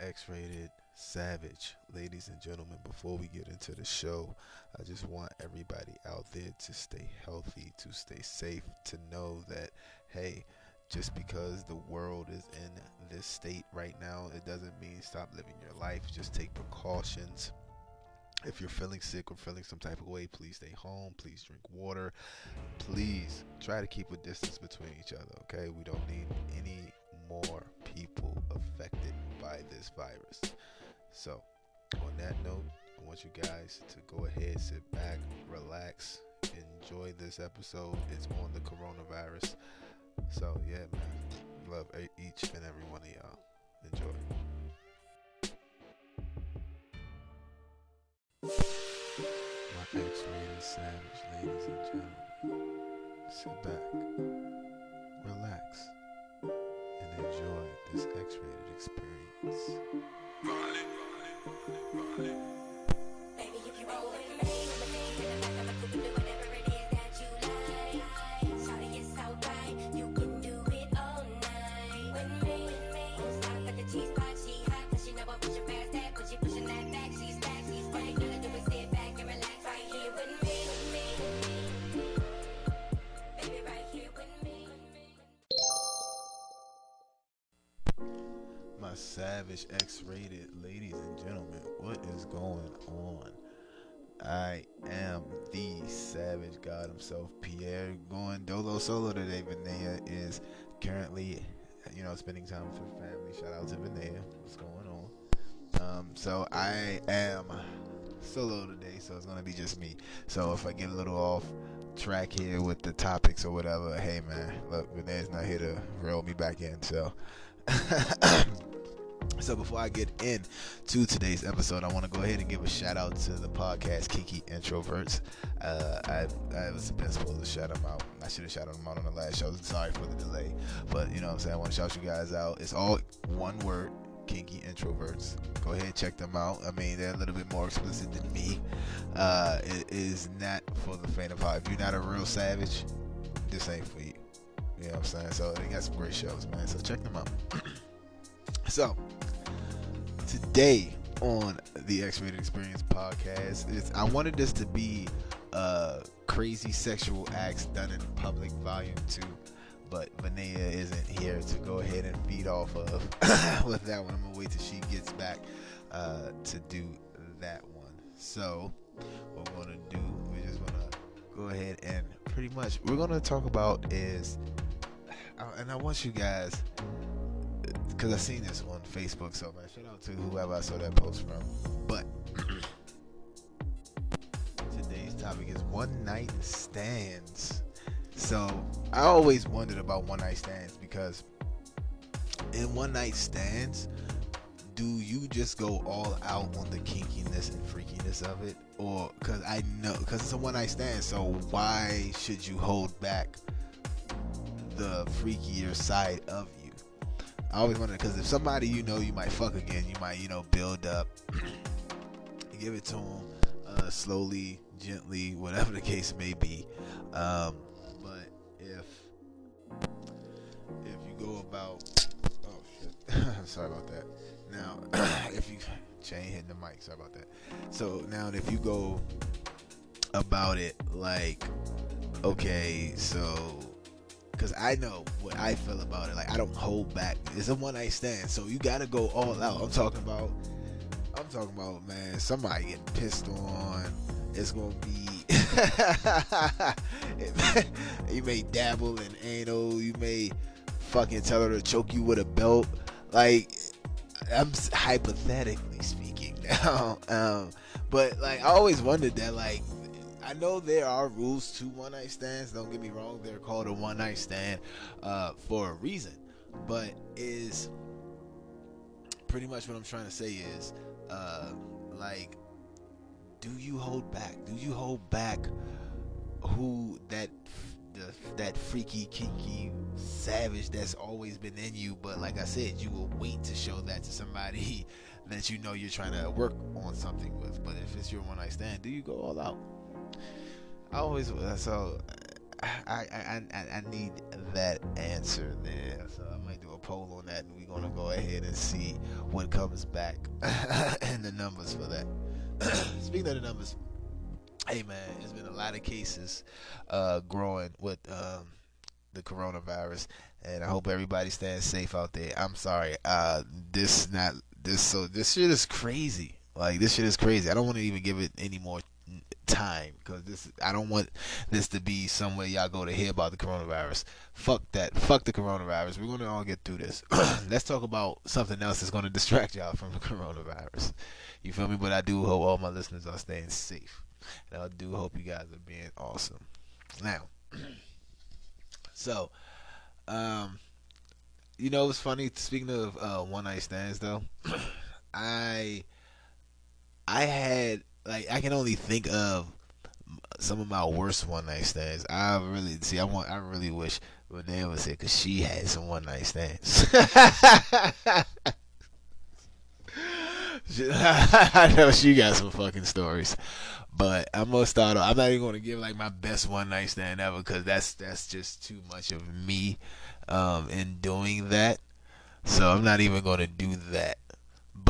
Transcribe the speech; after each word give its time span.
X 0.00 0.28
rated 0.28 0.70
savage. 0.94 1.74
Ladies 1.94 2.28
and 2.28 2.40
gentlemen, 2.40 2.78
before 2.84 3.16
we 3.16 3.28
get 3.28 3.48
into 3.48 3.72
the 3.72 3.84
show, 3.84 4.34
I 4.78 4.82
just 4.82 5.08
want 5.08 5.32
everybody 5.42 5.96
out 6.08 6.24
there 6.32 6.50
to 6.58 6.74
stay 6.74 7.08
healthy, 7.24 7.72
to 7.78 7.92
stay 7.92 8.20
safe, 8.22 8.62
to 8.86 8.98
know 9.10 9.42
that, 9.48 9.70
hey, 10.08 10.44
just 10.88 11.14
because 11.14 11.64
the 11.64 11.76
world 11.88 12.28
is 12.30 12.44
in 12.56 12.70
this 13.10 13.26
state 13.26 13.64
right 13.72 13.94
now, 14.00 14.30
it 14.34 14.44
doesn't 14.44 14.80
mean 14.80 15.00
stop 15.02 15.30
living 15.36 15.54
your 15.62 15.78
life. 15.78 16.02
Just 16.12 16.34
take 16.34 16.52
precautions. 16.54 17.52
If 18.44 18.60
you're 18.60 18.70
feeling 18.70 19.02
sick 19.02 19.30
or 19.30 19.36
feeling 19.36 19.64
some 19.64 19.78
type 19.78 20.00
of 20.00 20.08
way, 20.08 20.26
please 20.26 20.56
stay 20.56 20.72
home. 20.74 21.14
Please 21.18 21.42
drink 21.42 21.60
water. 21.70 22.12
Please 22.78 23.44
try 23.60 23.80
to 23.80 23.86
keep 23.86 24.10
a 24.12 24.16
distance 24.16 24.56
between 24.56 24.90
each 24.98 25.12
other, 25.12 25.34
okay? 25.42 25.68
We 25.68 25.84
don't 25.84 26.08
need 26.08 26.26
any 26.56 26.92
more 27.28 27.62
people 27.84 28.42
virus. 29.96 30.40
So, 31.12 31.42
on 31.96 32.12
that 32.18 32.34
note, 32.44 32.64
I 32.98 33.06
want 33.06 33.24
you 33.24 33.30
guys 33.42 33.80
to 33.88 34.14
go 34.14 34.26
ahead, 34.26 34.60
sit 34.60 34.88
back, 34.92 35.18
relax, 35.48 36.20
enjoy 36.82 37.12
this 37.18 37.40
episode. 37.40 37.96
It's 38.12 38.28
on 38.42 38.52
the 38.52 38.60
coronavirus. 38.60 39.56
So, 40.30 40.60
yeah, 40.68 40.86
man. 40.92 41.70
Love 41.70 41.86
each 42.18 42.50
and 42.54 42.64
every 42.64 42.84
one 42.90 43.00
of 43.02 43.08
y'all. 43.08 43.38
Enjoy. 43.92 44.14
My 48.42 48.48
X 49.94 50.24
rated 50.32 50.62
savage, 50.62 51.20
ladies 51.34 51.64
and 51.66 51.80
gentlemen. 51.86 52.70
Sit 53.30 53.62
back, 53.62 53.82
this 57.92 58.06
X 58.16 58.38
rated 58.42 58.70
experience. 58.76 59.80
My 88.80 88.94
savage 88.94 89.66
X 89.70 90.02
rated, 90.06 90.48
ladies 90.64 90.94
and 90.94 91.18
gentlemen, 91.18 91.60
what 91.78 91.98
is 92.14 92.24
going 92.24 92.70
on? 92.88 93.30
I 94.22 94.64
am 94.90 95.22
the 95.52 95.86
savage 95.86 96.60
god 96.62 96.88
himself, 96.88 97.30
Pierre, 97.40 97.94
going 98.10 98.40
dolo 98.46 98.78
solo 98.78 99.12
today. 99.12 99.42
Vinaya 99.48 100.00
is 100.06 100.40
currently, 100.80 101.44
you 101.94 102.02
know, 102.02 102.14
spending 102.14 102.46
time 102.46 102.70
with 102.70 102.78
her 102.78 102.90
family. 102.98 103.32
Shout 103.38 103.52
out 103.52 103.68
to 103.68 103.76
Vinaya. 103.76 104.22
What's 104.42 104.56
going 104.56 104.88
on? 104.88 105.10
Um, 105.80 106.10
so 106.14 106.46
I 106.50 107.00
am 107.08 107.44
solo 108.22 108.66
today, 108.66 108.96
so 108.98 109.14
it's 109.16 109.26
gonna 109.26 109.42
be 109.42 109.52
just 109.52 109.78
me. 109.78 109.96
So 110.26 110.52
if 110.52 110.66
I 110.66 110.72
get 110.72 110.88
a 110.88 110.94
little 110.94 111.16
off 111.16 111.44
track 111.96 112.32
here 112.32 112.62
with 112.62 112.82
the 112.82 112.92
topics 112.92 113.44
or 113.44 113.52
whatever, 113.52 113.96
hey 113.98 114.20
man, 114.26 114.54
look, 114.70 114.94
Vinaya's 114.96 115.30
not 115.30 115.44
here 115.44 115.58
to 115.58 115.80
reel 116.00 116.22
me 116.22 116.32
back 116.32 116.60
in, 116.60 116.80
so. 116.82 117.12
So 119.40 119.56
before 119.56 119.78
I 119.78 119.88
get 119.88 120.10
into 120.22 121.06
today's 121.06 121.44
episode, 121.44 121.82
I 121.82 121.88
want 121.88 122.04
to 122.04 122.10
go 122.10 122.22
ahead 122.22 122.40
and 122.40 122.48
give 122.48 122.62
a 122.62 122.68
shout 122.68 122.98
out 122.98 123.16
to 123.16 123.32
the 123.32 123.48
podcast 123.48 124.10
Kinky 124.10 124.42
Introverts. 124.42 125.22
Uh, 125.62 126.00
I 126.04 126.26
I 126.54 126.70
was 126.72 126.90
been 126.92 127.10
supposed 127.10 127.40
to 127.40 127.46
shout 127.46 127.72
them 127.72 127.82
out. 127.86 128.02
I 128.22 128.28
should 128.28 128.42
have 128.42 128.52
shouted 128.52 128.74
them 128.74 128.86
out 128.86 128.98
on 128.98 129.04
the 129.04 129.10
last 129.12 129.38
show. 129.38 129.50
Sorry 129.62 129.92
for 129.92 130.04
the 130.06 130.14
delay, 130.16 130.54
but 130.90 131.10
you 131.10 131.22
know 131.22 131.28
what 131.28 131.32
I'm 131.32 131.38
saying. 131.38 131.54
I 131.54 131.56
want 131.56 131.70
to 131.70 131.76
shout 131.76 131.96
you 131.96 132.06
guys 132.06 132.34
out. 132.34 132.60
It's 132.60 132.74
all 132.74 132.98
one 133.28 133.58
word. 133.60 133.92
Kinky 134.26 134.60
Introverts. 134.60 135.36
Go 135.64 135.72
ahead, 135.72 135.86
and 135.86 135.94
check 135.94 136.16
them 136.16 136.36
out. 136.36 136.58
I 136.64 136.70
mean, 136.78 136.98
they're 136.98 137.14
a 137.14 137.16
little 137.16 137.34
bit 137.34 137.50
more 137.50 137.66
explicit 137.66 138.12
than 138.12 138.30
me. 138.32 138.60
Uh, 139.16 139.58
it 139.64 139.90
is 139.90 140.28
not 140.38 140.62
for 140.84 140.96
the 140.96 141.08
faint 141.08 141.32
of 141.32 141.42
heart. 141.42 141.62
If 141.64 141.70
you're 141.72 141.80
not 141.80 141.94
a 141.94 141.98
real 141.98 142.26
savage, 142.26 142.84
this 143.50 143.68
ain't 143.68 143.88
for 143.88 144.00
you. 144.00 144.19
You 144.80 144.86
know 144.86 144.92
what 144.92 144.98
I'm 144.98 145.04
saying? 145.04 145.32
So 145.32 145.52
they 145.52 145.64
got 145.66 145.82
some 145.82 145.96
great 145.96 146.14
shows, 146.14 146.46
man. 146.52 146.66
So 146.66 146.78
check 146.78 147.02
them 147.02 147.16
out. 147.16 147.28
so 148.68 148.96
today 150.26 150.94
on 151.20 151.58
the 151.86 152.02
X-Rated 152.02 152.38
Experience 152.38 152.82
podcast, 152.82 153.94
I 153.94 154.04
wanted 154.04 154.36
this 154.36 154.52
to 154.54 154.66
be 154.66 155.06
uh, 155.52 156.00
crazy 156.26 156.72
sexual 156.72 157.28
acts 157.34 157.66
done 157.66 157.90
in 157.90 158.00
public, 158.16 158.50
volume 158.52 158.94
two. 159.08 159.22
But 159.90 160.16
Vinaya 160.18 160.72
isn't 160.72 161.20
here 161.20 161.40
to 161.40 161.58
go 161.58 161.80
ahead 161.80 162.04
and 162.04 162.16
feed 162.26 162.46
off 162.46 162.74
of 162.76 163.02
with 163.66 163.82
that 163.82 164.02
one. 164.04 164.14
I'm 164.14 164.22
gonna 164.22 164.38
wait 164.38 164.50
till 164.50 164.62
she 164.62 164.80
gets 164.92 165.12
back 165.14 165.38
uh, 165.90 166.28
to 166.44 166.58
do 166.68 166.84
that 167.40 167.62
one. 167.74 167.92
So 168.14 168.72
what 169.34 169.50
we're 169.50 169.64
gonna 169.64 169.76
do, 169.88 169.98
we're 170.30 170.46
just 170.46 170.64
gonna 170.64 170.88
go 171.36 171.48
ahead 171.48 171.80
and 171.82 172.06
pretty 172.26 172.54
much 172.54 172.80
we're 172.84 172.96
gonna 172.96 173.18
talk 173.20 173.44
about 173.46 173.92
is, 173.92 174.38
and 175.58 175.70
I 175.70 175.76
want 175.76 176.04
you 176.04 176.10
guys 176.10 176.62
because 177.88 178.12
I 178.12 178.16
seen 178.16 178.42
this 178.42 178.64
on 178.70 178.80
Facebook. 178.80 179.34
So 179.34 179.52
man, 179.56 179.66
shout 179.74 179.84
out 179.92 180.00
to 180.02 180.12
whoever 180.12 180.54
I 180.54 180.60
saw 180.60 180.76
that 180.78 180.94
post 180.96 181.26
from. 181.26 181.42
But 181.86 182.04
today's 184.82 185.14
topic 185.14 185.48
is 185.48 185.62
one 185.64 186.04
night 186.04 186.32
stands. 186.40 187.62
So 188.14 188.48
I 188.92 189.00
always 189.00 189.48
wondered 189.48 189.78
about 189.78 190.04
one 190.04 190.20
night 190.20 190.36
stands 190.36 190.76
because 190.76 191.24
in 192.52 192.74
one 192.74 192.92
night 192.92 193.14
stands, 193.14 193.88
do 194.74 194.84
you 194.84 195.28
just 195.28 195.58
go 195.58 195.82
all 195.84 196.18
out 196.24 196.56
on 196.56 196.70
the 196.70 196.78
kinkiness 196.78 197.52
and 197.52 197.62
freakiness 197.66 198.22
of 198.22 198.42
it, 198.42 198.56
or 198.78 199.10
because 199.18 199.42
I 199.42 199.62
know 199.82 199.94
because 199.98 200.20
it's 200.20 200.32
a 200.32 200.38
one 200.38 200.54
night 200.54 200.70
stand, 200.70 201.04
so 201.04 201.24
why 201.50 202.10
should 202.16 202.46
you 202.46 202.56
hold 202.56 202.98
back 203.00 203.36
the 204.80 205.04
freakier 205.22 205.74
side 205.74 206.22
of 206.26 206.48
you? 206.64 206.72
I 207.52 207.58
always 207.58 207.78
wonder 207.78 207.92
because 207.92 208.18
if 208.18 208.24
somebody 208.24 208.66
you 208.66 208.82
know 208.82 208.96
you 208.96 209.12
might 209.12 209.30
fuck 209.30 209.54
again, 209.54 209.84
you 209.86 209.94
might 210.00 210.18
you 210.18 210.28
know 210.28 210.46
build 210.52 210.86
up, 210.86 211.06
give 212.58 212.72
it 212.72 212.86
to 212.86 212.94
them 212.94 213.24
uh, 213.66 213.90
slowly, 213.90 214.58
gently, 214.78 215.34
whatever 215.34 215.70
the 215.72 215.82
case 215.82 216.14
may 216.18 216.32
be. 216.32 216.66
Um, 217.12 217.56
but 218.02 218.30
if 218.58 218.86
if 220.86 220.96
you 221.06 221.14
go 221.18 221.40
about, 221.40 222.08
oh 222.48 222.62
shit, 222.80 223.26
sorry 223.44 223.66
about 223.66 223.86
that. 223.88 224.04
Now, 224.50 224.80
if 225.34 225.50
you 225.50 225.58
chain 226.02 226.22
hitting 226.22 226.48
the 226.48 226.54
mic, 226.54 226.80
sorry 226.80 226.96
about 226.98 227.12
that. 227.12 227.26
So 227.68 228.02
now, 228.08 228.30
if 228.32 228.50
you 228.50 228.56
go 228.56 228.98
about 230.14 230.56
it 230.56 230.74
like, 230.94 231.44
okay, 232.24 232.94
so 232.96 233.60
because 234.40 234.54
I 234.58 234.76
know 234.76 235.04
what 235.20 235.38
I 235.38 235.54
feel 235.54 235.82
about 235.82 236.08
it. 236.08 236.16
Like 236.16 236.30
I 236.30 236.38
don't 236.38 236.56
hold 236.56 236.94
back. 236.94 237.18
It's 237.36 237.50
a 237.50 237.54
one 237.54 237.74
night 237.74 237.92
stand, 237.92 238.30
so 238.30 238.46
you 238.46 238.58
gotta 238.58 238.86
go 238.86 239.08
all 239.08 239.40
out. 239.42 239.60
I'm 239.60 239.70
talking 239.70 239.98
about. 239.98 240.30
I'm 241.18 241.26
talking 241.26 241.54
about 241.54 241.86
man. 241.86 242.18
Somebody 242.18 242.64
getting 242.64 242.84
pissed 242.94 243.28
on. 243.28 243.84
It's 244.32 244.52
gonna 244.52 244.74
be. 244.76 245.06
you 248.14 248.22
may 248.22 248.40
dabble 248.50 248.98
in 249.00 249.14
anal. 249.22 249.82
You 249.82 249.92
may 250.00 250.30
fucking 250.78 251.20
tell 251.20 251.42
her 251.42 251.50
to 251.50 251.60
choke 251.60 251.92
you 251.92 252.02
with 252.02 252.18
a 252.18 252.24
belt. 252.24 252.66
Like 253.12 253.52
I'm 254.34 254.52
hypothetically 254.72 255.82
speaking 255.82 256.38
now. 256.48 256.96
um, 257.08 257.50
but 257.90 258.18
like 258.20 258.40
I 258.40 258.48
always 258.48 258.80
wondered 258.80 259.16
that 259.16 259.34
like 259.34 259.62
I 260.30 260.32
know 260.34 260.60
there 260.60 260.86
are 260.86 261.08
rules 261.08 261.50
to 261.58 261.64
one 261.64 261.90
night 261.90 262.12
stands. 262.12 262.52
Don't 262.52 262.70
get 262.70 262.80
me 262.80 262.90
wrong; 262.90 263.18
they're 263.20 263.40
called 263.40 263.66
a 263.66 263.72
one 263.72 263.98
night 263.98 264.16
stand 264.16 264.60
uh, 265.02 265.32
for 265.48 265.70
a 265.70 265.72
reason. 265.72 266.12
But 266.68 266.92
is 267.16 267.68
pretty 269.26 269.48
much 269.48 269.66
what 269.66 269.76
I'm 269.76 269.82
trying 269.82 270.04
to 270.04 270.10
say 270.12 270.34
is 270.34 270.72
uh, 271.10 271.50
like, 271.94 272.36
do 273.40 273.50
you 273.58 273.76
hold 273.76 274.12
back? 274.12 274.36
Do 274.46 274.54
you 274.54 274.72
hold 274.72 275.10
back 275.10 275.48
who 276.42 277.00
that 277.08 277.28
the, 277.94 278.14
that 278.36 278.56
freaky, 278.56 279.06
kinky, 279.06 279.72
savage 279.96 280.70
that's 280.70 280.94
always 280.94 281.38
been 281.38 281.58
in 281.58 281.74
you? 281.74 281.96
But 282.00 282.20
like 282.20 282.38
I 282.38 282.44
said, 282.44 282.74
you 282.76 282.90
will 282.90 283.10
wait 283.18 283.42
to 283.42 283.54
show 283.56 283.80
that 283.80 284.04
to 284.04 284.12
somebody 284.12 284.86
that 285.26 285.50
you 285.50 285.58
know 285.58 285.72
you're 285.72 285.90
trying 285.90 286.12
to 286.12 286.30
work 286.30 286.54
on 286.84 286.94
something 286.94 287.36
with. 287.40 287.64
But 287.64 287.74
if 287.82 287.96
it's 287.96 288.12
your 288.12 288.22
one 288.22 288.36
night 288.36 288.52
stand, 288.52 288.82
do 288.82 288.90
you 288.90 289.02
go 289.02 289.14
all 289.14 289.40
out? 289.40 289.58
I 290.92 290.98
always 290.98 291.32
so 291.56 291.98
I 292.62 292.66
I, 292.86 293.42
I 293.52 293.58
I 293.58 293.82
need 293.90 294.12
that 294.54 294.80
answer 294.96 295.56
there. 295.62 296.06
So 296.08 296.22
I 296.32 296.38
might 296.44 296.60
do 296.60 296.72
a 296.72 296.78
poll 296.78 297.14
on 297.18 297.26
that, 297.26 297.44
and 297.44 297.54
we're 297.54 297.66
gonna 297.66 297.92
go 297.94 298.10
ahead 298.10 298.42
and 298.42 298.56
see 298.56 298.96
what 299.30 299.50
comes 299.50 299.84
back 299.84 300.16
and 301.02 301.24
the 301.24 301.32
numbers 301.32 301.74
for 301.74 301.86
that. 301.86 302.06
Speaking 303.00 303.28
of 303.28 303.34
the 303.34 303.40
numbers, 303.40 303.76
hey 304.68 304.82
man, 304.82 304.98
there's 305.18 305.32
been 305.32 305.46
a 305.46 305.52
lot 305.52 305.74
of 305.74 305.82
cases 305.82 306.44
uh, 306.88 307.20
growing 307.20 307.70
with 307.78 307.98
um, 308.10 308.48
the 309.14 309.22
coronavirus, 309.22 310.06
and 310.42 310.62
I 310.62 310.66
hope 310.66 310.88
everybody 310.88 311.30
stays 311.30 311.64
safe 311.64 311.94
out 311.94 312.12
there. 312.12 312.32
I'm 312.36 312.54
sorry, 312.54 312.96
uh, 313.04 313.42
this 313.72 314.12
not 314.12 314.34
this 314.62 314.80
so 314.80 315.06
this 315.06 315.32
shit 315.32 315.50
is 315.50 315.66
crazy. 315.66 316.38
Like 316.54 316.80
this 316.80 316.94
shit 316.94 317.04
is 317.04 317.16
crazy. 317.16 317.48
I 317.48 317.54
don't 317.54 317.64
want 317.64 317.78
to 317.78 317.84
even 317.84 318.02
give 318.02 318.18
it 318.18 318.32
any 318.36 318.58
more 318.58 318.80
time 319.50 319.94
because 319.98 320.22
this 320.22 320.50
I 320.64 320.72
don't 320.72 320.88
want 320.88 321.10
this 321.50 321.68
to 321.68 321.80
be 321.80 322.06
somewhere 322.06 322.46
y'all 322.46 322.68
go 322.68 322.84
to 322.84 322.92
hear 322.92 323.10
about 323.10 323.32
the 323.32 323.36
coronavirus. 323.36 324.04
Fuck 324.32 324.62
that. 324.72 324.94
Fuck 324.96 325.24
the 325.24 325.32
coronavirus. 325.32 325.98
We're 325.98 326.16
gonna 326.16 326.32
all 326.32 326.44
get 326.44 326.60
through 326.64 326.78
this. 326.78 327.02
Let's 327.50 327.64
talk 327.64 327.82
about 327.82 328.20
something 328.26 328.62
else 328.62 328.80
that's 328.80 328.90
gonna 328.90 329.10
distract 329.10 329.54
y'all 329.54 329.74
from 329.74 329.92
the 329.92 329.98
coronavirus. 329.98 330.92
You 331.42 331.52
feel 331.52 331.68
me? 331.68 331.76
But 331.76 331.92
I 331.92 332.00
do 332.00 332.24
hope 332.24 332.42
all 332.42 332.58
my 332.58 332.68
listeners 332.68 333.06
are 333.06 333.18
staying 333.18 333.50
safe. 333.50 334.02
And 334.52 334.62
I 334.62 334.68
do 334.68 334.94
hope 334.94 335.16
you 335.16 335.24
guys 335.24 335.46
are 335.52 335.66
being 335.66 335.90
awesome. 335.98 336.46
Now 337.02 337.28
so 338.92 339.30
um 340.06 340.58
you 341.58 341.70
know 341.70 341.88
it's 341.88 342.00
funny 342.00 342.30
speaking 342.34 342.70
of 342.70 342.96
uh, 343.00 343.22
one 343.22 343.44
night 343.44 343.62
stands 343.62 343.98
though 343.98 344.22
I 345.14 345.84
I 347.08 347.22
had 347.22 347.82
like 348.10 348.30
I 348.30 348.40
can 348.40 348.52
only 348.52 348.74
think 348.74 349.08
of 349.10 349.46
some 350.40 350.60
of 350.60 350.68
my 350.68 350.84
worst 350.84 351.28
one 351.28 351.46
night 351.46 351.64
stands. 351.64 352.04
I 352.10 352.42
really 352.42 352.76
see. 352.80 352.98
I 352.98 353.04
want. 353.04 353.30
I 353.30 353.36
really 353.36 353.70
wish 353.70 354.00
Renee 354.28 354.64
was 354.64 354.84
here 354.84 354.94
because 354.94 355.16
she 355.16 355.42
had 355.42 355.68
some 355.68 355.86
one 355.86 356.02
night 356.02 356.26
stands. 356.26 356.86
I 360.92 361.74
know 361.76 361.90
she 361.92 362.14
got 362.14 362.34
some 362.34 362.50
fucking 362.50 362.84
stories, 362.84 363.36
but 363.96 364.28
I'm 364.34 364.50
gonna 364.50 364.66
start. 364.66 364.96
Off, 364.96 365.08
I'm 365.08 365.16
not 365.16 365.30
even 365.30 365.46
gonna 365.46 365.60
give 365.60 365.78
like 365.78 365.96
my 365.96 366.08
best 366.08 366.48
one 366.48 366.68
night 366.68 366.90
stand 366.90 367.20
ever 367.20 367.38
because 367.38 367.62
that's 367.62 367.94
that's 367.94 368.26
just 368.26 368.66
too 368.66 368.80
much 368.90 369.12
of 369.12 369.22
me 369.32 369.78
um, 370.28 370.68
in 370.68 370.98
doing 371.00 371.50
that. 371.50 371.78
So 372.44 372.70
I'm 372.70 372.82
not 372.82 373.00
even 373.00 373.22
gonna 373.22 373.46
do 373.46 373.76
that 373.92 374.18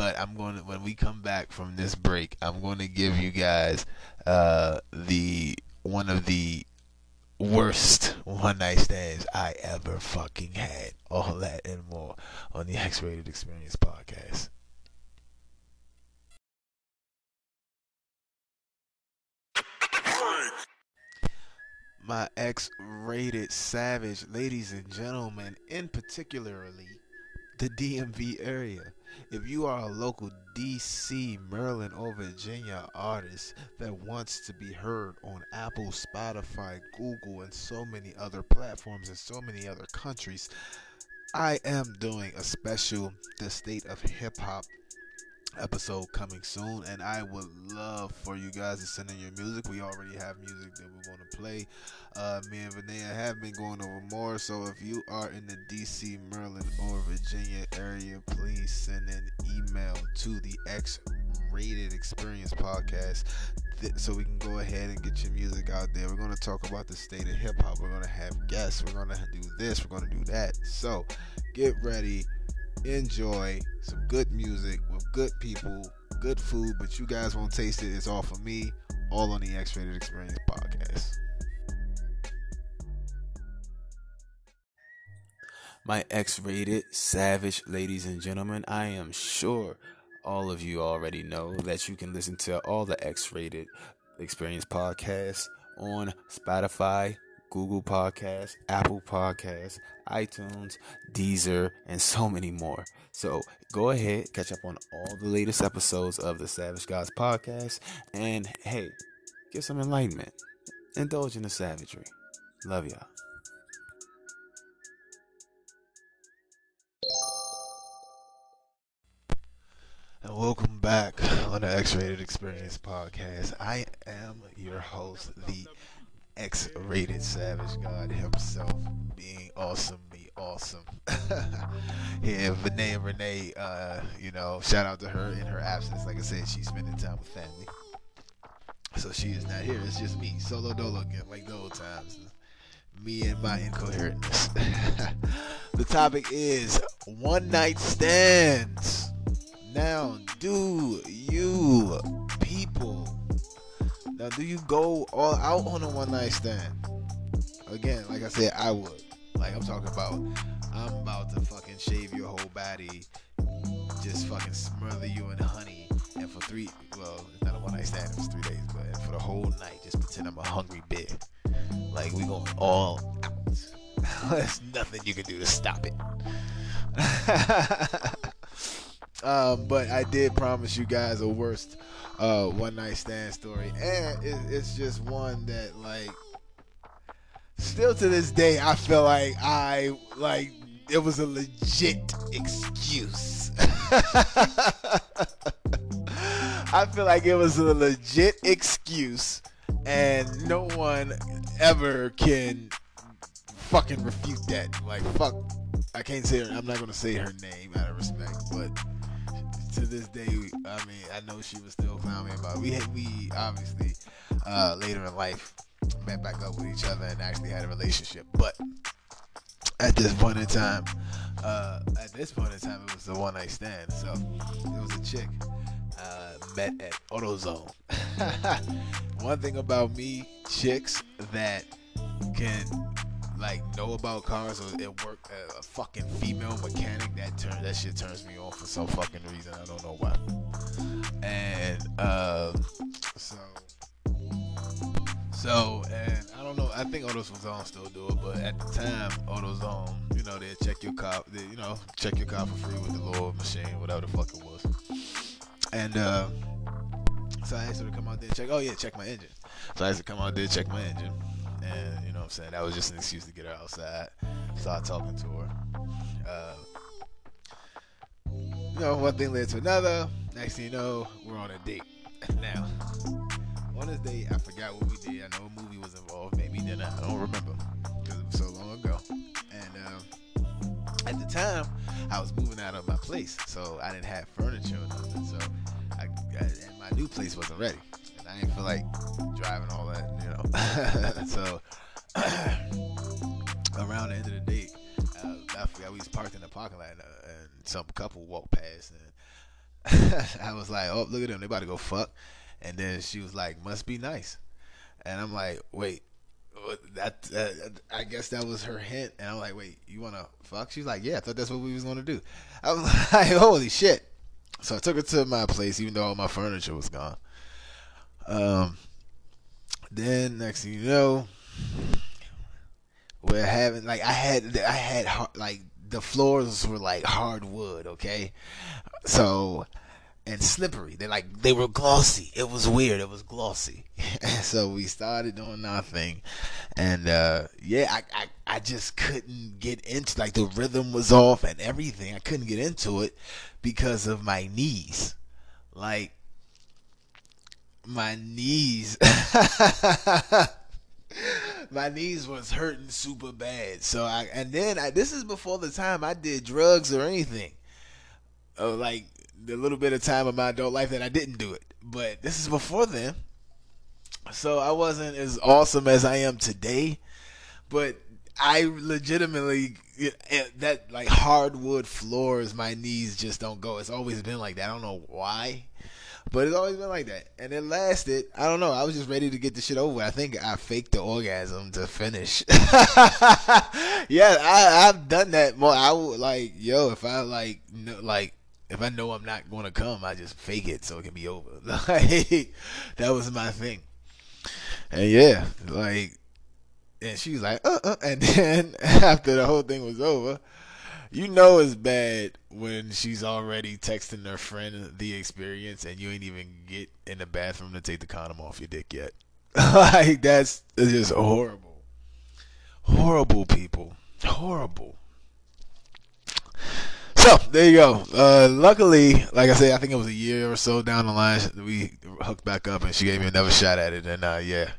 but 0.00 0.19
I'm 0.19 0.35
going 0.35 0.56
to 0.56 0.62
when 0.62 0.82
we 0.82 0.94
come 0.94 1.20
back 1.20 1.52
from 1.52 1.76
this 1.76 1.94
break, 1.94 2.35
I'm 2.41 2.62
going 2.62 2.79
to 2.79 2.88
give 2.88 3.19
you 3.19 3.31
guys 3.31 3.85
uh, 4.26 4.81
the 4.94 5.58
one 5.82 6.08
of 6.08 6.25
the 6.25 6.64
worst 7.38 8.17
one 8.25 8.56
night 8.56 8.79
stands 8.79 9.26
I 9.35 9.52
ever 9.62 10.00
fucking 10.00 10.52
had. 10.52 10.93
All 11.11 11.35
that 11.41 11.67
and 11.67 11.87
more 11.91 12.17
on 12.55 12.67
the 12.67 12.79
X 12.79 13.02
Rated 13.02 13.29
Experience 13.29 13.76
podcast. 13.76 14.49
My 22.02 22.26
X 22.38 22.70
rated 22.81 23.52
savage 23.52 24.25
ladies 24.31 24.73
and 24.73 24.91
gentlemen, 24.91 25.58
in 25.69 25.88
particularly 25.88 26.88
the 27.58 27.69
DMV 27.69 28.37
area. 28.41 28.94
If 29.31 29.49
you 29.49 29.67
are 29.67 29.81
a 29.81 29.87
local 29.87 30.31
DC, 30.55 31.39
Maryland, 31.51 31.93
or 31.97 32.15
Virginia 32.15 32.89
artist 32.95 33.55
that 33.79 33.93
wants 33.93 34.41
to 34.47 34.55
be 34.55 34.73
heard 34.73 35.15
on 35.25 35.45
Apple, 35.53 35.87
Spotify, 35.87 36.81
Google, 36.97 37.43
and 37.43 37.53
so 37.53 37.85
many 37.85 38.15
other 38.19 38.43
platforms 38.43 39.09
in 39.09 39.17
so 39.17 39.41
many 39.41 39.69
other 39.69 39.87
countries, 39.93 40.49
I 41.35 41.61
am 41.65 41.95
doing 42.01 42.33
a 42.37 42.43
special 42.43 43.12
The 43.39 43.51
State 43.51 43.87
of 43.87 44.03
Hip 44.03 44.37
Hop 44.39 44.65
episode 45.58 46.11
coming 46.12 46.43
soon 46.43 46.85
and 46.88 47.02
I 47.02 47.23
would 47.23 47.49
love 47.73 48.12
for 48.12 48.37
you 48.37 48.50
guys 48.50 48.81
to 48.81 48.87
send 48.87 49.11
in 49.11 49.19
your 49.19 49.32
music. 49.32 49.69
We 49.69 49.81
already 49.81 50.17
have 50.17 50.37
music 50.38 50.75
that 50.76 50.87
we're 50.94 51.02
going 51.02 51.29
to 51.31 51.37
play. 51.37 51.67
Uh, 52.17 52.41
me 52.50 52.58
and 52.61 52.75
Vinaya 52.75 53.14
have 53.14 53.41
been 53.41 53.52
going 53.52 53.82
over 53.82 54.02
more. 54.11 54.38
So 54.38 54.67
if 54.67 54.81
you 54.82 55.02
are 55.08 55.31
in 55.31 55.47
the 55.47 55.56
DC, 55.69 56.19
Maryland, 56.32 56.67
or 56.88 57.00
Virginia 57.08 57.67
area, 57.76 58.23
please 58.26 58.70
send 58.70 59.08
an 59.08 59.29
email 59.56 59.97
to 60.17 60.41
the 60.41 60.56
X 60.69 61.00
Rated 61.52 61.93
Experience 61.93 62.52
Podcast 62.55 63.25
th- 63.81 63.94
so 63.97 64.14
we 64.14 64.25
can 64.25 64.38
go 64.38 64.58
ahead 64.58 64.91
and 64.91 65.02
get 65.02 65.23
your 65.23 65.32
music 65.32 65.70
out 65.70 65.88
there. 65.94 66.08
We're 66.08 66.17
going 66.17 66.35
to 66.35 66.41
talk 66.41 66.69
about 66.69 66.87
the 66.87 66.97
state 66.97 67.23
of 67.23 67.35
hip 67.35 67.61
hop. 67.62 67.81
We're 67.81 67.91
going 67.91 68.02
to 68.02 68.08
have 68.08 68.32
guests. 68.49 68.85
We're 68.85 69.05
going 69.05 69.17
to 69.17 69.29
do 69.32 69.49
this. 69.58 69.85
We're 69.85 69.99
going 69.99 70.11
to 70.11 70.17
do 70.17 70.25
that. 70.25 70.56
So 70.64 71.05
get 71.55 71.75
ready 71.82 72.25
enjoy 72.85 73.61
some 73.82 74.06
good 74.09 74.31
music 74.31 74.81
with 74.93 75.05
good 75.12 75.31
people, 75.41 75.82
good 76.21 76.41
food, 76.41 76.75
but 76.79 76.99
you 76.99 77.06
guys 77.06 77.37
won't 77.37 77.53
taste 77.53 77.82
it. 77.82 77.94
It's 77.94 78.06
all 78.06 78.23
for 78.23 78.38
me, 78.43 78.71
all 79.11 79.32
on 79.32 79.41
the 79.41 79.55
X 79.55 79.77
Rated 79.77 79.97
Experience 79.97 80.38
podcast. 80.49 81.11
My 85.87 86.05
X 86.11 86.38
rated 86.38 86.85
savage 86.91 87.62
ladies 87.67 88.06
and 88.06 88.21
gentlemen, 88.21 88.65
I 88.69 88.85
am 88.87 89.12
sure 89.12 89.76
all 90.25 90.50
of 90.50 90.62
you 90.62 90.83
already 90.83 91.23
know 91.23 91.56
that 91.56 91.88
you 91.88 91.97
can 91.97 92.12
listen 92.12 92.37
to 92.37 92.59
all 92.61 92.85
the 92.85 93.03
X 93.05 93.33
rated 93.33 93.67
experience 94.19 94.65
podcasts 94.65 95.49
on 95.79 96.12
Spotify, 96.29 97.17
Google 97.50 97.82
Podcasts, 97.82 98.56
Apple 98.69 99.02
Podcasts, 99.06 99.79
iTunes, 100.08 100.79
Deezer, 101.12 101.70
and 101.87 102.00
so 102.00 102.29
many 102.31 102.50
more. 102.50 102.85
So 103.12 103.43
go 103.73 103.91
ahead, 103.91 104.32
catch 104.32 104.52
up 104.52 104.61
on 104.64 104.76
all 104.93 105.17
the 105.20 105.29
latest 105.29 105.62
episodes 105.62 106.19
of 106.19 106.38
the 106.38 106.49
Savage 106.49 106.87
Gods 106.87 107.11
podcast, 107.17 107.81
and 108.14 108.49
hey, 108.64 108.88
get 109.52 109.64
some 109.64 109.81
enlightenment. 109.81 110.32
Indulge 110.97 111.37
in 111.37 111.43
the 111.43 111.50
savagery. 111.50 112.05
Love 112.67 112.87
y'all. 112.87 113.06
And 120.23 120.37
welcome 120.37 120.79
back 120.81 121.14
on 121.49 121.62
the 121.62 121.69
X 121.69 121.97
Rated 121.97 122.20
Experience 122.20 122.76
podcast. 122.76 123.55
I 123.58 123.87
am 124.06 124.43
your 124.56 124.79
host, 124.79 125.35
the 125.47 125.67
X 126.37 126.69
Rated 126.77 127.23
Savage 127.23 127.81
God 127.82 128.11
himself, 128.11 128.73
being 129.17 129.50
awesome, 129.56 130.00
be 130.11 130.31
awesome. 130.37 130.85
Here, 132.23 132.53
Vinay 132.55 132.94
and 132.94 133.05
Renee, 133.05 133.53
uh, 133.56 134.00
you 134.21 134.31
know, 134.31 134.61
shout 134.62 134.87
out 134.87 135.00
to 135.00 135.09
her 135.09 135.31
in 135.32 135.47
her 135.47 135.61
absence. 135.61 136.06
Like 136.06 136.16
I 136.16 136.23
said, 136.23 136.49
she's 136.49 136.69
spending 136.69 136.97
time 136.97 137.19
with 137.19 137.28
family. 137.28 137.66
So 138.97 139.12
she 139.12 139.28
is 139.28 139.47
not 139.47 139.62
here. 139.62 139.81
It's 139.87 139.99
just 139.99 140.21
me, 140.21 140.38
solo 140.38 140.75
dolo 140.75 141.00
again, 141.00 141.23
like 141.31 141.47
the 141.47 141.55
old 141.55 141.75
times. 141.75 142.19
Me 143.02 143.23
and 143.23 143.40
my 143.43 143.59
incoherentness. 143.59 145.14
the 145.75 145.85
topic 145.85 146.26
is 146.31 146.81
one 147.07 147.49
night 147.50 147.78
stands. 147.78 149.09
Now, 149.73 150.19
do 150.38 151.00
you 151.07 152.00
people 152.40 153.20
now 154.21 154.29
do 154.29 154.45
you 154.45 154.59
go 154.67 155.07
all 155.15 155.35
out 155.37 155.67
on 155.67 155.83
a 155.83 155.89
one 155.89 156.11
night 156.11 156.33
stand? 156.33 156.75
Again, 157.69 158.05
like 158.11 158.23
I 158.23 158.29
said, 158.29 158.53
I 158.55 158.71
would. 158.71 159.03
Like 159.37 159.55
I'm 159.55 159.62
talking 159.62 159.89
about, 159.89 160.12
I'm 160.75 160.93
about 160.93 161.33
to 161.35 161.41
fucking 161.41 161.79
shave 161.79 162.12
your 162.12 162.29
whole 162.29 162.50
body, 162.53 163.05
just 164.03 164.27
fucking 164.27 164.53
smother 164.53 165.07
you 165.07 165.31
in 165.31 165.39
honey, 165.39 165.89
and 166.17 166.31
for 166.31 166.41
three, 166.41 166.69
well, 166.99 167.25
it's 167.33 167.43
not 167.45 167.57
a 167.57 167.61
one 167.61 167.73
night 167.73 167.87
stand, 167.87 168.11
it 168.11 168.17
was 168.17 168.27
three 168.27 168.43
days, 168.43 168.61
but 168.75 168.95
for 169.05 169.12
the 169.12 169.19
whole 169.19 169.55
night, 169.59 169.81
just 169.83 169.99
pretend 169.99 170.29
I'm 170.29 170.37
a 170.37 170.47
hungry 170.47 170.83
bear. 170.91 171.07
Like 171.95 172.12
we 172.12 172.25
going 172.25 172.47
all 172.59 173.00
out. 173.25 173.33
There's 174.31 174.61
nothing 174.75 175.00
you 175.05 175.15
can 175.15 175.25
do 175.25 175.39
to 175.39 175.47
stop 175.47 175.87
it. 175.87 175.95
Um, 179.23 179.67
but 179.67 179.89
I 179.91 180.05
did 180.05 180.35
promise 180.35 180.77
you 180.77 180.87
guys 180.87 181.21
a 181.21 181.29
worst 181.29 181.77
uh, 182.19 182.47
one 182.47 182.77
night 182.77 182.97
stand 182.97 183.35
story, 183.35 183.71
and 183.77 184.25
it, 184.25 184.37
it's 184.49 184.77
just 184.77 185.03
one 185.03 185.45
that 185.47 185.77
like 185.77 186.11
still 187.59 187.95
to 187.95 188.09
this 188.09 188.31
day 188.31 188.59
I 188.61 188.75
feel 188.75 189.05
like 189.05 189.35
I 189.43 189.99
like 190.17 190.53
it 190.91 190.99
was 190.99 191.19
a 191.19 191.27
legit 191.27 192.15
excuse. 192.33 193.53
I 196.73 196.87
feel 196.87 197.05
like 197.05 197.27
it 197.27 197.35
was 197.35 197.59
a 197.59 197.75
legit 197.75 198.37
excuse, 198.43 199.43
and 199.85 200.49
no 200.49 200.65
one 200.69 201.12
ever 201.61 202.11
can 202.11 202.71
fucking 203.55 204.03
refute 204.03 204.47
that. 204.49 204.69
Like 204.87 205.03
fuck, 205.15 205.35
I 205.95 206.03
can't 206.03 206.27
say 206.27 206.39
her. 206.39 206.50
I'm 206.53 206.67
not 206.67 206.81
gonna 206.81 206.93
say 206.93 207.15
her 207.15 207.33
name 207.43 207.73
out 207.77 207.91
of 207.91 207.97
respect, 207.97 208.37
but 208.53 208.71
to 209.73 209.87
this 209.87 210.09
day, 210.09 210.27
I 210.65 210.85
mean, 210.87 211.05
I 211.12 211.21
know 211.27 211.41
she 211.41 211.59
was 211.61 211.73
still 211.73 211.97
clowning 211.97 212.35
but 212.43 212.59
We 212.59 212.71
had, 212.71 212.87
we 212.95 213.31
obviously 213.37 213.95
uh, 214.47 214.77
later 214.79 215.05
in 215.05 215.15
life 215.15 215.55
met 216.07 216.23
back 216.23 216.43
up 216.43 216.57
with 216.57 216.67
each 216.67 216.85
other 216.85 217.07
and 217.07 217.21
actually 217.21 217.50
had 217.50 217.65
a 217.65 217.69
relationship. 217.69 218.27
But 218.35 218.57
at 219.81 219.97
this 219.97 220.12
point 220.15 220.39
in 220.39 220.47
time. 220.47 220.85
Uh, 221.43 221.81
at 222.00 222.12
this 222.12 222.33
point 222.33 222.53
in 222.53 222.61
time, 222.61 222.83
it 222.87 222.95
was 222.95 223.05
the 223.07 223.15
one 223.15 223.35
night 223.35 223.50
stand. 223.50 223.93
So 223.93 224.12
it 224.12 224.81
was 224.81 224.95
a 224.95 225.03
chick. 225.03 225.29
Uh, 225.99 226.33
met 226.57 226.73
at 226.81 226.93
AutoZone. 227.11 227.71
one 229.23 229.39
thing 229.39 229.57
about 229.57 229.95
me, 229.97 230.29
chicks 230.49 231.03
that 231.33 231.65
can 232.35 232.65
like 233.40 233.62
know 233.76 233.94
about 233.94 234.25
cars 234.25 234.61
or 234.61 234.80
it 234.80 235.04
work 235.04 235.18
uh, 235.30 235.59
a 235.59 235.62
fucking 235.62 236.04
female 236.04 236.56
mechanic 236.59 237.14
that 237.16 237.37
turn 237.38 237.62
that 237.62 237.75
shit 237.75 237.97
turns 237.97 238.26
me 238.26 238.37
on 238.37 238.52
for 238.52 238.66
some 238.66 238.87
fucking 238.87 239.20
reason. 239.32 239.52
I 239.54 239.64
don't 239.64 239.82
know 239.82 239.97
why. 239.99 240.14
And 241.23 241.82
uh, 241.99 242.52
so 243.16 243.37
so 245.32 245.82
and 245.90 246.26
I 246.38 246.42
don't 246.42 246.59
know. 246.59 246.70
I 246.75 246.85
think 246.85 247.06
AutoZone 247.06 247.64
still 247.64 247.87
do 247.87 248.09
it 248.09 248.18
but 248.23 248.37
at 248.37 248.59
the 248.59 248.66
time 248.66 249.11
AutoZone 249.26 250.16
you 250.16 250.23
know 250.25 250.38
they 250.38 250.54
check 250.62 250.82
your 250.82 250.92
car 250.92 251.23
they, 251.32 251.42
you 251.42 251.56
know 251.56 251.78
check 251.97 252.18
your 252.18 252.26
car 252.26 252.47
for 252.47 252.68
free 252.68 252.78
with 252.78 252.92
the 252.92 253.02
little 253.02 253.32
machine 253.32 253.80
whatever 253.80 254.02
the 254.02 254.09
fuck 254.09 254.28
it 254.35 254.44
was. 254.44 254.66
And 255.73 255.97
uh, 255.97 256.26
so 257.47 257.56
I 257.56 257.64
asked 257.64 257.80
her 257.80 257.88
to 257.88 257.94
come 257.94 258.06
out 258.06 258.20
there 258.20 258.28
and 258.28 258.37
check 258.37 258.49
oh 258.50 258.59
yeah 258.59 258.75
check 258.75 258.99
my 258.99 259.06
engine. 259.06 259.30
So 259.76 259.87
I 259.87 259.88
asked 259.88 259.99
her 259.99 260.04
to 260.04 260.12
come 260.12 260.20
out 260.20 260.35
there 260.35 260.44
and 260.44 260.52
check 260.52 260.68
my 260.68 260.82
engine 260.82 261.12
and 261.62 262.07
you 262.07 262.12
know 262.12 262.21
what 262.21 262.25
I'm 262.25 262.31
saying 262.31 262.50
that 262.52 262.62
was 262.62 262.75
just 262.75 262.93
an 262.93 262.99
excuse 262.99 263.25
to 263.26 263.33
get 263.33 263.47
her 263.47 263.52
outside. 263.52 264.09
Start 264.57 264.85
talking 264.85 265.17
to 265.17 265.26
her. 265.26 265.50
Uh, 266.29 266.55
you 268.33 268.81
know, 268.81 268.97
one 268.97 269.14
thing 269.14 269.33
led 269.33 269.49
to 269.50 269.59
another. 269.59 270.09
Next 270.35 270.57
thing 270.57 270.67
you 270.67 270.71
know, 270.71 271.09
we're 271.26 271.37
on 271.37 271.50
a 271.50 271.59
date. 271.64 271.83
Now, 272.40 272.67
on 273.81 273.87
this 273.87 273.99
date, 274.00 274.26
I 274.31 274.37
forgot 274.37 274.75
what 274.75 274.90
we 274.90 274.97
did. 274.99 275.23
I 275.23 275.38
know 275.38 275.47
a 275.47 275.62
movie 275.62 275.79
was 275.79 275.95
involved, 275.95 276.37
maybe 276.37 276.59
dinner. 276.59 276.87
I 276.99 277.00
don't 277.00 277.19
remember 277.19 277.52
because 278.02 278.21
it 278.21 278.26
was 278.26 278.38
so 278.38 278.50
long 278.50 278.79
ago. 278.79 278.99
And 279.52 279.87
um, 279.87 280.05
at 281.07 281.19
the 281.19 281.26
time, 281.33 281.64
I 282.11 282.21
was 282.21 282.33
moving 282.35 282.61
out 282.61 282.75
of 282.75 282.87
my 282.87 282.97
place, 282.97 283.38
so 283.47 283.79
I 283.83 283.90
didn't 283.93 284.05
have 284.05 284.29
furniture 284.29 284.76
or 284.76 284.88
nothing. 284.88 285.25
So, 285.25 285.38
I, 285.99 286.05
I 286.05 286.43
and 286.43 286.79
my 286.79 286.90
new 286.95 287.09
place 287.09 287.37
wasn't 287.37 287.59
ready. 287.59 287.79
And 288.19 288.29
I 288.29 288.40
didn't 288.40 288.55
feel 288.55 288.64
like 288.64 288.85
driving 289.40 289.70
all 289.70 289.87
that, 289.87 290.04
you 290.23 290.28
know. 290.28 291.25
so 291.26 291.61
around 293.82 294.11
the 294.11 294.16
end 294.16 294.26
of 294.26 294.32
the 294.32 294.40
date, 294.47 294.70
uh, 295.25 295.35
I 295.59 295.66
forgot 295.66 295.92
we 295.92 295.99
was 295.99 296.09
parked 296.09 296.35
in 296.35 296.42
the 296.42 296.49
parking 296.49 296.78
lot, 296.78 296.90
and, 296.90 297.00
uh, 297.00 297.28
and 297.28 297.49
some 297.64 297.85
couple 297.94 298.25
walked 298.26 298.50
past, 298.50 298.92
and 299.85 300.37
I 300.42 300.52
was 300.52 300.68
like, 300.68 300.90
"Oh, 300.90 301.06
look 301.09 301.23
at 301.23 301.28
them! 301.28 301.40
They 301.40 301.47
about 301.47 301.61
to 301.61 301.66
go 301.66 301.76
fuck." 301.76 302.11
And 302.61 302.76
then 302.76 303.00
she 303.00 303.20
was 303.20 303.35
like, 303.35 303.64
"Must 303.64 303.87
be 303.87 303.97
nice," 303.99 304.37
and 305.04 305.20
I'm 305.20 305.32
like, 305.32 305.61
"Wait." 305.73 306.02
That 306.94 307.30
uh, 307.35 307.97
I 307.97 308.04
guess 308.04 308.28
that 308.28 308.44
was 308.44 308.64
her 308.64 308.78
hint, 308.78 309.14
and 309.18 309.30
I'm 309.30 309.38
like, 309.38 309.56
"Wait, 309.56 309.78
you 309.87 310.02
wanna 310.02 310.26
fuck?" 310.42 310.70
She's 310.70 310.85
like, 310.85 311.02
"Yeah, 311.02 311.16
I 311.16 311.20
thought 311.20 311.37
that's 311.37 311.50
what 311.50 311.61
we 311.61 311.73
was 311.73 311.85
gonna 311.85 312.02
do." 312.02 312.20
I 312.62 312.73
was 312.73 312.82
like, 313.12 313.28
"Holy 313.28 313.70
shit!" 313.70 314.06
So 314.61 314.76
I 314.76 314.78
took 314.78 314.97
her 314.97 315.02
to 315.02 315.25
my 315.25 315.47
place, 315.47 315.80
even 315.80 315.94
though 315.94 316.04
all 316.04 316.14
my 316.14 316.26
furniture 316.26 316.75
was 316.75 316.90
gone. 316.90 317.16
Um, 318.26 318.76
then 319.90 320.38
next 320.38 320.64
thing 320.64 320.75
you 320.75 320.80
know, 320.80 321.28
we're 323.23 323.44
having 323.44 323.85
like 323.85 324.02
I 324.02 324.12
had 324.12 324.56
I 324.59 324.73
had 324.73 325.28
like 325.35 325.61
the 325.88 326.00
floors 326.00 326.66
were 326.66 326.78
like 326.78 327.04
hardwood, 327.04 327.87
okay, 327.87 328.32
so 329.04 329.66
and 330.26 330.42
slippery. 330.42 330.94
They 330.94 331.06
like 331.06 331.42
they 331.42 331.52
were 331.52 331.68
glossy. 331.68 332.30
It 332.35 332.50
was 332.50 332.68
weird. 332.68 333.00
It 333.00 333.09
was 333.09 333.23
glossy. 333.23 333.85
so 334.42 334.68
we 334.68 334.85
started 334.85 335.35
doing 335.35 335.64
our 335.64 335.82
thing, 335.82 336.23
and 336.76 337.09
uh, 337.09 337.49
yeah, 337.62 337.87
I, 337.90 338.02
I 338.14 338.26
I 338.47 338.61
just 338.61 338.97
couldn't 338.97 339.56
get 339.61 339.80
into 339.82 340.18
like 340.18 340.35
the 340.35 340.44
rhythm 340.44 340.92
was 340.92 341.12
off 341.12 341.44
and 341.44 341.61
everything. 341.61 342.14
I 342.14 342.20
couldn't 342.20 342.47
get 342.47 342.59
into 342.59 343.02
it 343.02 343.16
because 343.62 344.06
of 344.06 344.23
my 344.23 344.49
knees, 344.54 345.14
like 345.75 346.12
my 347.87 348.17
knees. 348.23 348.99
my 351.71 351.89
knees 351.89 352.27
was 352.27 352.53
hurting 352.53 352.89
super 352.89 353.33
bad. 353.33 353.83
So 353.83 354.05
I 354.05 354.29
and 354.33 354.53
then 354.53 354.79
I, 354.79 354.91
this 354.91 355.13
is 355.13 355.25
before 355.25 355.59
the 355.59 355.71
time 355.71 356.05
I 356.05 356.15
did 356.15 356.45
drugs 356.45 356.95
or 356.95 357.03
anything. 357.03 357.53
Oh, 358.59 358.75
like 358.75 359.07
the 359.43 359.57
little 359.57 359.79
bit 359.79 359.93
of 359.93 360.03
time 360.03 360.27
of 360.27 360.35
my 360.35 360.51
adult 360.51 360.73
life 360.73 360.91
that 360.91 361.03
I 361.03 361.09
didn't 361.09 361.39
do 361.39 361.53
it. 361.55 361.65
But 361.83 362.23
this 362.23 362.39
is 362.39 362.49
before 362.49 362.87
then. 362.87 363.15
So 364.33 364.59
I 364.59 364.73
wasn't 364.73 365.17
as 365.17 365.39
awesome 365.43 365.89
as 365.89 366.05
I 366.05 366.17
am 366.17 366.37
today. 366.37 366.99
But 367.69 367.97
I 368.39 368.71
legitimately 368.73 369.77
eh, 369.99 370.45
that 370.59 370.91
like 370.91 371.09
hardwood 371.09 371.87
floors, 371.87 372.55
my 372.55 372.75
knees 372.75 373.17
just 373.17 373.41
don't 373.41 373.61
go. 373.61 373.79
It's 373.79 373.91
always 373.91 374.23
been 374.23 374.39
like 374.39 374.57
that. 374.57 374.69
I 374.69 374.73
don't 374.73 374.83
know 374.83 375.03
why. 375.07 375.65
But 376.33 376.47
it's 376.47 376.57
always 376.57 376.77
been 376.77 376.89
like 376.89 377.07
that. 377.07 377.29
And 377.39 377.53
it 377.53 377.63
lasted. 377.63 378.27
I 378.37 378.47
don't 378.47 378.61
know. 378.61 378.71
I 378.71 378.85
was 378.85 378.95
just 378.95 379.09
ready 379.09 379.31
to 379.31 379.39
get 379.39 379.55
the 379.55 379.61
shit 379.61 379.77
over. 379.77 380.01
I 380.01 380.11
think 380.11 380.43
I 380.43 380.57
faked 380.57 380.93
the 380.93 381.01
orgasm 381.01 381.73
to 381.73 381.87
finish. 381.87 382.45
yeah, 384.09 384.37
I, 384.41 384.89
I've 384.89 385.09
done 385.09 385.33
that 385.33 385.59
more. 385.59 385.73
I 385.73 385.91
would 385.91 386.21
like, 386.21 386.53
yo, 386.57 386.91
if 386.93 387.05
I 387.05 387.23
like, 387.23 387.61
know, 387.73 387.99
like, 388.01 388.35
if 388.69 388.81
I 388.81 388.91
know 388.91 389.11
I'm 389.11 389.25
not 389.25 389.51
going 389.51 389.65
to 389.65 389.73
come, 389.73 390.05
I 390.05 390.15
just 390.15 390.39
fake 390.39 390.69
it 390.69 390.85
so 390.85 390.99
it 390.99 391.05
can 391.05 391.15
be 391.15 391.27
over. 391.27 391.51
Like, 391.65 392.55
that 392.97 393.11
was 393.11 393.31
my 393.33 393.51
thing. 393.51 393.83
And 394.93 395.11
yeah, 395.11 395.47
like, 395.69 396.13
and 397.03 397.19
she 397.19 397.33
was 397.33 397.43
like, 397.43 397.61
uh, 397.65 397.79
uh. 397.83 397.97
And 398.05 398.23
then 398.23 398.75
after 398.83 399.35
the 399.35 399.47
whole 399.47 399.63
thing 399.63 399.85
was 399.85 400.01
over, 400.01 400.39
you 401.11 401.29
know 401.29 401.59
it's 401.59 401.75
bad 401.75 402.33
when 402.50 402.90
she's 402.90 403.25
already 403.25 403.76
texting 403.76 404.25
her 404.25 404.38
friend 404.38 404.95
the 404.99 405.14
experience 405.14 405.85
and 405.85 405.99
you 405.99 406.11
ain't 406.11 406.23
even 406.23 406.47
get 406.67 406.88
in 407.07 407.19
the 407.19 407.26
bathroom 407.26 407.73
to 407.73 407.81
take 407.81 408.00
the 408.00 408.07
condom 408.07 408.40
off 408.40 408.61
your 408.61 408.69
dick 408.69 408.93
yet. 408.93 409.12
like 409.75 410.23
that's 410.23 410.62
just 410.76 411.12
horrible. 411.12 411.83
Horrible 412.83 413.47
people. 413.47 413.97
Horrible. 414.25 414.97
So 417.17 417.37
there 417.50 417.69
you 417.69 417.76
go. 417.76 418.05
Uh, 418.14 418.49
luckily, 418.50 419.14
like 419.33 419.50
I 419.50 419.55
said, 419.55 419.73
I 419.73 419.79
think 419.79 419.93
it 419.93 419.97
was 419.97 420.07
a 420.07 420.12
year 420.12 420.50
or 420.50 420.57
so 420.57 420.81
down 420.81 421.07
the 421.07 421.12
line, 421.12 421.40
we 421.57 421.99
hooked 422.23 422.45
back 422.45 422.67
up, 422.67 422.83
and 422.83 422.95
she 422.95 423.05
gave 423.05 423.21
me 423.21 423.26
another 423.26 423.50
shot 423.50 423.79
at 423.79 423.93
it, 423.93 424.07
and 424.07 424.25
uh, 424.25 424.40
yeah, 424.43 424.71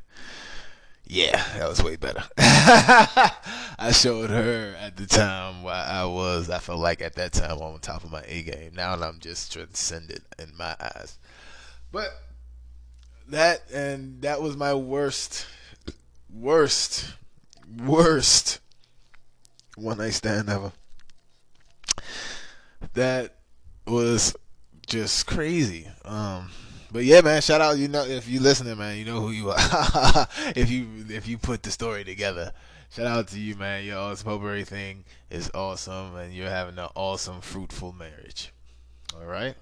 yeah, 1.12 1.44
that 1.58 1.68
was 1.68 1.84
way 1.84 1.98
better. 1.98 2.24
I 2.38 3.92
showed 3.92 4.30
her 4.30 4.78
at 4.80 4.96
the 4.96 5.06
time 5.06 5.62
why 5.62 5.84
I 5.84 6.06
was. 6.06 6.50
I 6.50 6.60
felt 6.60 6.80
like 6.80 7.02
at 7.02 7.16
that 7.16 7.34
time 7.34 7.58
on 7.58 7.78
top 7.82 8.06
of 8.06 8.12
my 8.14 8.24
A 8.26 8.44
game. 8.44 8.76
Now 8.76 8.94
I'm 8.94 9.20
just 9.20 9.52
transcended 9.52 10.22
in 10.40 10.56
my 10.58 10.74
eyes. 10.80 11.20
But 11.92 12.12
that 13.28 13.70
and 13.74 14.22
that 14.22 14.42
was 14.42 14.56
my 14.56 14.74
worst, 14.74 15.48
worst, 16.34 17.14
worst 17.78 18.62
one 19.76 19.98
night 19.98 20.14
stand 20.14 20.48
ever. 20.48 20.72
That 22.94 23.36
was 23.86 24.34
just 24.88 25.28
crazy. 25.28 25.90
Um, 26.06 26.52
but 26.92 27.04
yeah, 27.04 27.22
man, 27.22 27.42
shout 27.42 27.62
out. 27.62 27.78
You 27.78 27.88
know, 27.88 28.06
if 28.06 28.28
you 28.28 28.40
listening, 28.40 28.78
man, 28.78 28.98
you 28.98 29.06
know 29.06 29.20
who 29.20 29.32
you 29.32 29.50
are. 29.52 29.58
if 30.56 30.70
you 30.70 30.88
if 31.10 31.28
you 31.28 31.38
put 31.38 31.64
the 31.64 31.72
story 31.72 32.04
together, 32.04 32.52
shout 32.90 33.08
out 33.08 33.28
to 33.30 33.40
you, 33.40 33.56
man. 33.56 33.86
Your 33.86 33.98
awesome 33.98 34.28
hope 34.30 34.68
thing 34.68 35.06
is 35.30 35.50
awesome, 35.54 36.16
and 36.16 36.34
you're 36.34 36.50
having 36.50 36.78
an 36.78 36.90
awesome, 36.96 37.42
fruitful 37.42 37.94
marriage. 37.94 38.52
All 39.16 39.26
right. 39.26 39.56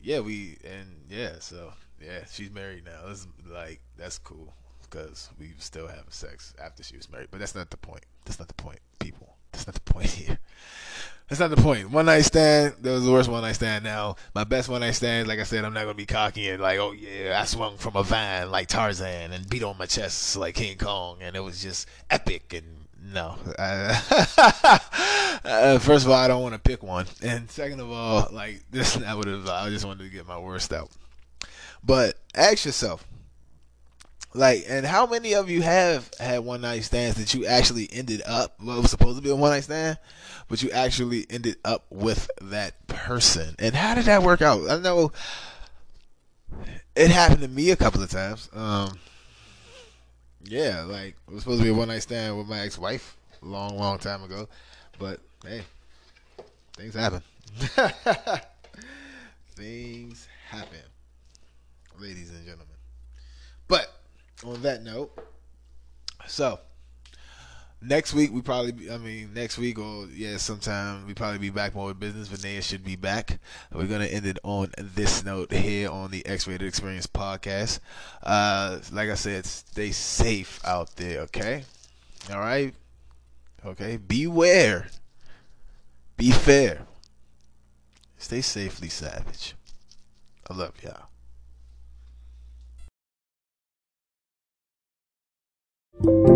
Yeah, 0.00 0.20
we 0.20 0.58
and 0.64 1.04
yeah, 1.10 1.40
so 1.40 1.72
yeah, 2.00 2.24
she's 2.30 2.50
married 2.50 2.84
now. 2.84 3.10
It's 3.10 3.26
like 3.50 3.80
that's 3.96 4.18
cool 4.18 4.54
because 4.82 5.30
we 5.38 5.52
still 5.58 5.88
having 5.88 6.10
sex 6.10 6.54
after 6.62 6.82
she 6.82 6.96
was 6.96 7.10
married. 7.10 7.28
But 7.30 7.40
that's 7.40 7.54
not 7.54 7.70
the 7.70 7.76
point. 7.76 8.04
That's 8.24 8.38
not 8.38 8.48
the 8.48 8.54
point, 8.54 8.80
people. 8.98 9.37
That's 9.52 9.66
not 9.66 9.74
the 9.74 9.92
point 9.92 10.10
here. 10.10 10.38
That's 11.28 11.40
not 11.40 11.50
the 11.50 11.56
point. 11.56 11.90
One 11.90 12.06
night 12.06 12.22
stand, 12.22 12.74
that 12.80 12.90
was 12.90 13.04
the 13.04 13.12
worst 13.12 13.28
one 13.28 13.42
night 13.42 13.52
stand 13.52 13.84
now. 13.84 14.16
My 14.34 14.44
best 14.44 14.68
one 14.68 14.80
night 14.80 14.92
stand, 14.92 15.28
like 15.28 15.38
I 15.38 15.42
said, 15.42 15.62
I'm 15.64 15.74
not 15.74 15.82
gonna 15.82 15.94
be 15.94 16.06
cocky 16.06 16.48
and 16.48 16.62
like, 16.62 16.78
oh 16.78 16.92
yeah, 16.92 17.38
I 17.38 17.44
swung 17.44 17.76
from 17.76 17.96
a 17.96 18.02
vine 18.02 18.50
like 18.50 18.68
Tarzan 18.68 19.32
and 19.32 19.48
beat 19.48 19.62
on 19.62 19.76
my 19.76 19.84
chest 19.84 20.36
like 20.36 20.54
King 20.54 20.78
Kong 20.78 21.18
and 21.20 21.36
it 21.36 21.40
was 21.40 21.62
just 21.62 21.86
epic 22.08 22.54
and 22.54 22.86
no. 23.12 23.36
Uh, 23.58 24.00
uh, 25.44 25.78
first 25.78 26.04
of 26.04 26.10
all, 26.10 26.16
I 26.16 26.28
don't 26.28 26.42
want 26.42 26.54
to 26.54 26.60
pick 26.60 26.82
one, 26.82 27.06
and 27.22 27.50
second 27.50 27.80
of 27.80 27.90
all, 27.90 28.28
like 28.32 28.62
this, 28.70 28.96
I 28.96 29.14
would 29.14 29.26
have. 29.26 29.48
I 29.48 29.70
just 29.70 29.84
wanted 29.84 30.04
to 30.04 30.10
get 30.10 30.26
my 30.26 30.38
worst 30.38 30.72
out. 30.72 30.90
But 31.82 32.18
ask 32.34 32.64
yourself, 32.64 33.06
like, 34.34 34.64
and 34.68 34.84
how 34.84 35.06
many 35.06 35.34
of 35.34 35.48
you 35.48 35.62
have 35.62 36.10
had 36.20 36.40
one 36.40 36.60
night 36.60 36.84
stands 36.84 37.16
that 37.16 37.32
you 37.34 37.46
actually 37.46 37.88
ended 37.90 38.22
up? 38.26 38.56
Well, 38.62 38.78
it 38.78 38.82
was 38.82 38.90
supposed 38.90 39.16
to 39.16 39.22
be 39.22 39.30
a 39.30 39.36
one 39.36 39.50
night 39.50 39.64
stand, 39.64 39.98
but 40.48 40.62
you 40.62 40.70
actually 40.70 41.26
ended 41.30 41.56
up 41.64 41.86
with 41.90 42.30
that 42.42 42.86
person. 42.88 43.54
And 43.58 43.74
how 43.74 43.94
did 43.94 44.04
that 44.04 44.22
work 44.22 44.42
out? 44.42 44.68
I 44.70 44.78
know 44.78 45.12
it 46.94 47.10
happened 47.10 47.42
to 47.42 47.48
me 47.48 47.70
a 47.70 47.76
couple 47.76 48.02
of 48.02 48.10
times. 48.10 48.48
Um, 48.52 48.98
yeah, 50.44 50.82
like 50.82 51.16
it 51.28 51.34
was 51.34 51.42
supposed 51.42 51.60
to 51.60 51.64
be 51.64 51.70
a 51.70 51.74
one 51.74 51.88
night 51.88 52.02
stand 52.02 52.36
with 52.36 52.48
my 52.48 52.60
ex 52.60 52.78
wife 52.78 53.16
a 53.42 53.46
long, 53.46 53.78
long 53.78 53.98
time 53.98 54.22
ago. 54.22 54.48
But 54.98 55.20
hey, 55.44 55.62
things 56.76 56.94
happen. 56.94 57.22
things 59.54 60.28
happen, 60.48 60.78
ladies 61.98 62.30
and 62.30 62.44
gentlemen. 62.44 62.66
But 63.68 63.97
on 64.44 64.62
that 64.62 64.82
note, 64.82 65.10
so 66.26 66.60
next 67.80 68.12
week 68.12 68.32
we 68.32 68.42
probably 68.42 68.72
be, 68.72 68.90
I 68.90 68.98
mean 68.98 69.32
next 69.34 69.56
week 69.56 69.78
or 69.78 70.06
yeah 70.12 70.36
sometime 70.36 71.06
we 71.06 71.14
probably 71.14 71.38
be 71.38 71.50
back 71.50 71.74
more 71.74 71.88
with 71.88 72.00
business. 72.00 72.28
Vinaya 72.28 72.62
should 72.62 72.84
be 72.84 72.96
back. 72.96 73.38
We're 73.72 73.86
gonna 73.86 74.06
end 74.06 74.26
it 74.26 74.38
on 74.42 74.72
this 74.78 75.24
note 75.24 75.52
here 75.52 75.90
on 75.90 76.10
the 76.10 76.24
X-Rated 76.26 76.66
Experience 76.66 77.06
podcast. 77.06 77.80
Uh, 78.22 78.78
like 78.92 79.10
I 79.10 79.14
said, 79.14 79.46
stay 79.46 79.90
safe 79.90 80.60
out 80.64 80.96
there. 80.96 81.20
Okay, 81.22 81.64
all 82.30 82.40
right. 82.40 82.74
Okay, 83.64 83.96
beware. 83.96 84.88
Be 86.16 86.30
fair. 86.30 86.86
Stay 88.16 88.40
safely 88.40 88.88
savage. 88.88 89.54
I 90.50 90.54
love 90.54 90.74
y'all. 90.82 91.07
thank 96.04 96.10
you 96.10 96.27